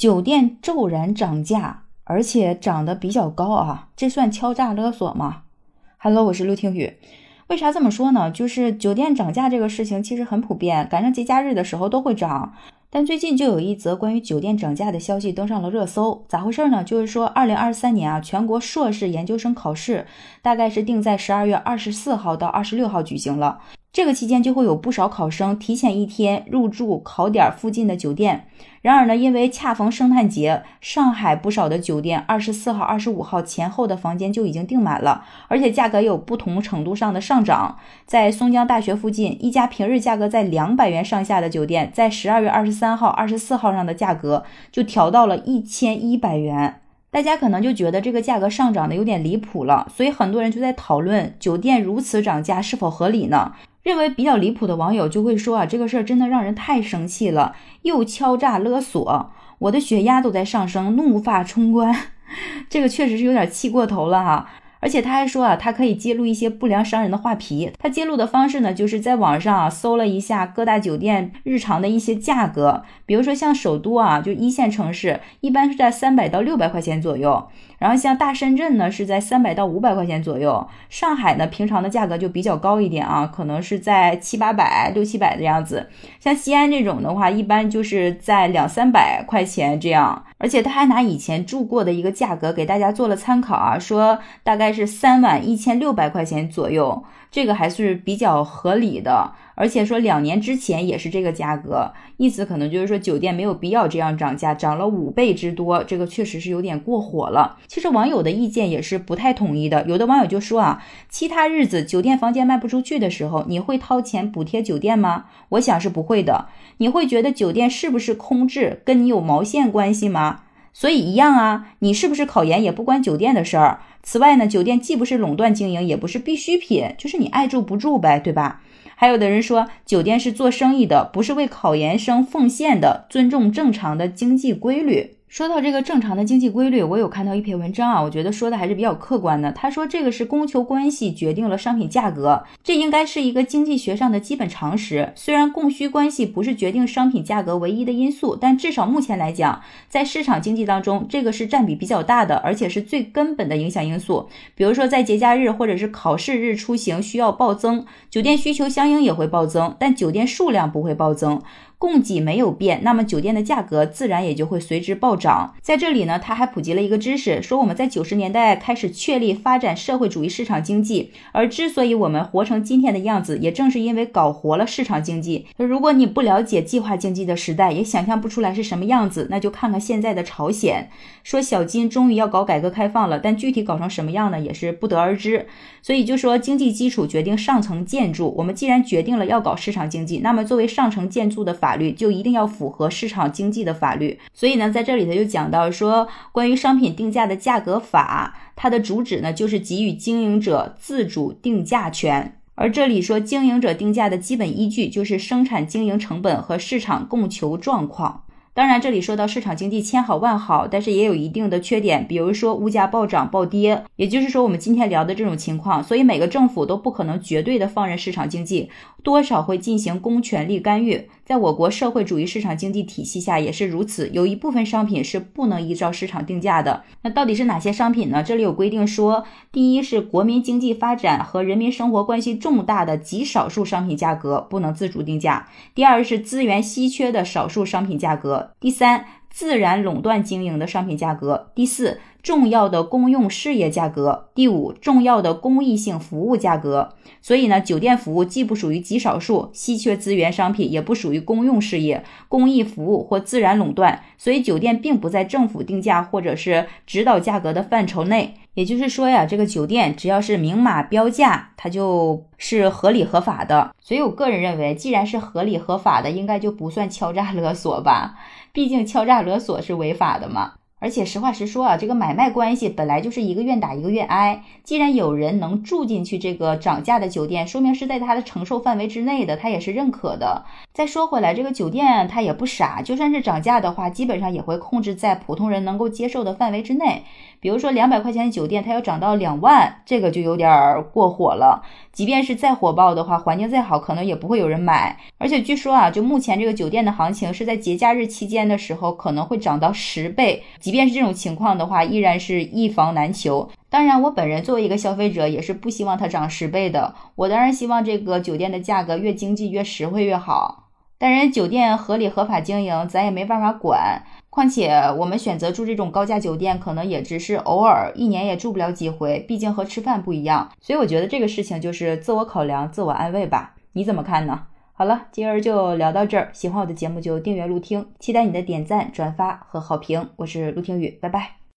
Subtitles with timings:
[0.00, 5.42] 酒店骤然涨价，而且涨得比较高啊，这算敲诈勒索吗
[5.98, 6.96] ？Hello，我是陆听雨。
[7.48, 8.30] 为啥这么说呢？
[8.30, 12.54] 就是酒店涨价这个事情其实很普遍，赶上节假日的时候都会涨。
[12.88, 16.82] 但最近就有一则关于酒店涨价的消息登上了热搜，咋回事呢？
[16.82, 20.06] 就是说，二零二三年啊，全国硕士研究生考试
[20.40, 23.60] 大概是定在十二月二十四号到二十六号举行了。
[23.92, 28.46] 这个期间就会有不少考生提前一天入住考点附近的酒店。
[28.82, 37.78] 然而呢，因为恰逢圣诞节，上海不少的酒店二十四号、二十五号前后的房间就已经订满了，而且价格有不同程度上的上涨。
[38.06, 46.80] 在松江大学附近，一家平日价格在两百元上下的酒店，在十二月二十三号、二十四号上的价格就调到了一千一百元。
[47.10, 53.52] 大家可能就觉得这个价格上涨的有点离谱了，所以很多人就在讨论酒店如此涨价是否合理呢？
[53.90, 61.92] 认为比较离谱的网友就会说啊，这个事儿真的让人太生气了，又敲诈勒索，我的血压都在上升，怒发冲冠，
[62.70, 64.48] 这个确实是有点气过头了哈。
[64.80, 67.70] 而且他还说啊，他可以揭露一些不良商人的画皮。
[67.78, 77.48] 他揭露的方式呢，就是在网上啊搜了一下各大酒店日常的一些价格，比如说像首都啊，就一线城市，一般是在三百到六百块钱左右。
[77.78, 80.66] 然后像大深圳呢，是在三百到五百块钱左右。
[80.90, 85.88] 上海呢，平常的价格就比较高一点啊，可能是在七八百、六七百的样子。
[86.18, 90.26] 像西安这种的话，一般就是在两三百块钱这样。
[90.36, 97.04] 而且他还拿以前住过的一个价格给大家做了参考啊，说大概是三万一千六百块钱左右。
[97.30, 107.58] 这个还是比较合理的，而且说两年之前也是这个价格，意思可能就是说酒店没有必要这样涨价，涨了五倍之多，这个确实是有点过火了。
[107.68, 115.26] 其实网友的意见也是不太统一的，有的网友就说啊，其他日子酒店房间卖不出去的时候，你会掏钱补贴酒店吗？
[115.50, 116.48] 我想是不会的。
[116.78, 120.40] 你会觉得酒店是不是空置，跟你有毛线关系吗？
[120.72, 123.80] 所以一样啊，你是不是考研也不关酒店的事儿。
[124.02, 128.62] 此外呢，酒店既不是垄断经营，也不是必需品，就是你爱住不住呗，对吧？
[128.96, 135.16] 还有的人说，酒店是做生意的，不是为考研生奉献的，尊重正常的经济规律。
[135.26, 139.52] 说到这个正常的经济规律，我有看到一篇文章啊，我觉得说的还是比较客观的。
[139.52, 145.12] 他说这个是供求关系决定了商品价格，这应该是一个经济学上的基本常识。
[145.14, 154.28] 虽然供需关系不是决定商品价格唯一的因素，但至少目前来讲，在市场经济当中，这个是占比比较大的，而且是最根本的影响因因素。
[154.54, 161.42] 比如说在节假日或者是考试日出行需要暴增，酒店需求相应也会暴增，但酒店数量不会暴增。
[161.80, 165.54] 供给没有变，那么酒店的价格自然也就会随之暴涨。
[165.62, 175.46] 在这里呢，他还普及了一个知识，说我们在九十年代开始确立发展社会主义市场经济，而之所以我们活成今天的样子，也正是因为搞活了市场经济。
[175.56, 180.90] 如果你不了解计划经济的时代，也想象不出来是什么样子，那就看看现在的朝鲜。
[181.24, 185.46] 说小金终于要搞改革开放了，但具体搞成什么样呢，也是不得而知。
[185.80, 194.18] 所以就说经济基础决定上层建筑，我们既然决定了要搞市场经济，那么作为上层建筑的法法律就一定要符合市场经济的法律。
[194.34, 202.36] 所以呢，在这里头就讲到说，关于商品定价的价格法，它的主旨呢就是给予经营者自主定价权。
[202.56, 208.24] 而这里说经营者定价的基本依据就是生产经营成本和市场供求状况。
[208.52, 215.82] 当然，这里说到市场经济千好万好，但是也有一定的缺点，比如说物价暴涨暴跌，也就是说我们今天聊的这种情况。
[215.82, 218.68] 所以每个政府都不可能绝对的放任市场经济，
[219.04, 221.08] 多少会进行公权力干预。
[221.30, 226.82] 在我国社会主义市场经济体系下也是如此，有一部分商品是不能依照市场定价的。
[227.02, 228.20] 那到底是哪些商品呢？
[228.20, 242.00] 这里有规定说，第一是国民经济发展和人民生活关系重大的极少数商品价格不能自主定价；第二是资源稀缺的少数商品价格；第三，自然垄断经营的商品价格；第四。
[242.22, 246.94] 重要的公用事业价格，第五，重要的公益性服务价格。
[247.22, 258.34] 所以呢，酒店服务既不属于极少数稀缺资源商品，也不属于公用事业、公益服务或自然垄断，所以酒店并不在政府定价或者是指导价格的范畴内。
[258.54, 263.70] 也就是说呀，这个酒店只要是明码标价，它就是合理合法的。
[263.80, 268.18] 所以我个人认为，既然是合理合法的，应该就不算敲诈勒索吧？
[268.52, 270.54] 毕竟敲诈勒索是违法的嘛。
[270.80, 274.42] 而且实话实说啊，这个买卖关系本来就是一个愿打一个愿挨。
[274.64, 280.44] 既然有人能住进去这个涨价的酒店，说明是在他的承受范围之内的，他也是认可的。
[280.72, 287.04] 再说回来，这个酒店他也不傻，就算是涨价的话，基本上也会控制在普通人能够接受的范围之内。
[287.40, 291.62] 比如说两百块钱的酒店，它要涨到两万，这个就有点过火了。
[291.92, 294.98] 即便是再火爆的话，环境再好，可能也不会有人买。
[295.18, 300.42] 而且据说啊，就目前这个酒店的行情是在节假日期间的时候，可能会涨到十倍。
[300.70, 303.50] 即便是这种情况的话，依然是一房难求。
[303.68, 306.94] 当然，我本人作为一个消费者，也是不希望它涨十倍的。
[307.16, 310.68] 我当然希望这个酒店的价格越经济越实惠越好。
[310.96, 314.04] 但人酒店合理合法经营，咱也没办法管。
[314.30, 319.18] 况且我们选择住这种高价酒店，可能也只是偶尔，一年也住不了几回。
[319.26, 320.52] 毕竟和吃饭不一样。
[320.60, 323.54] 所以我觉得这个事情就是自我考量、自我安慰吧。
[323.72, 324.42] 你怎么看呢？
[324.80, 326.30] 好了，今儿就聊到这儿。
[326.32, 330.08] 喜欢我的节目就订阅、录听，期待你的点赞、转发和好评。
[330.16, 331.39] 我是陆听雨，拜拜。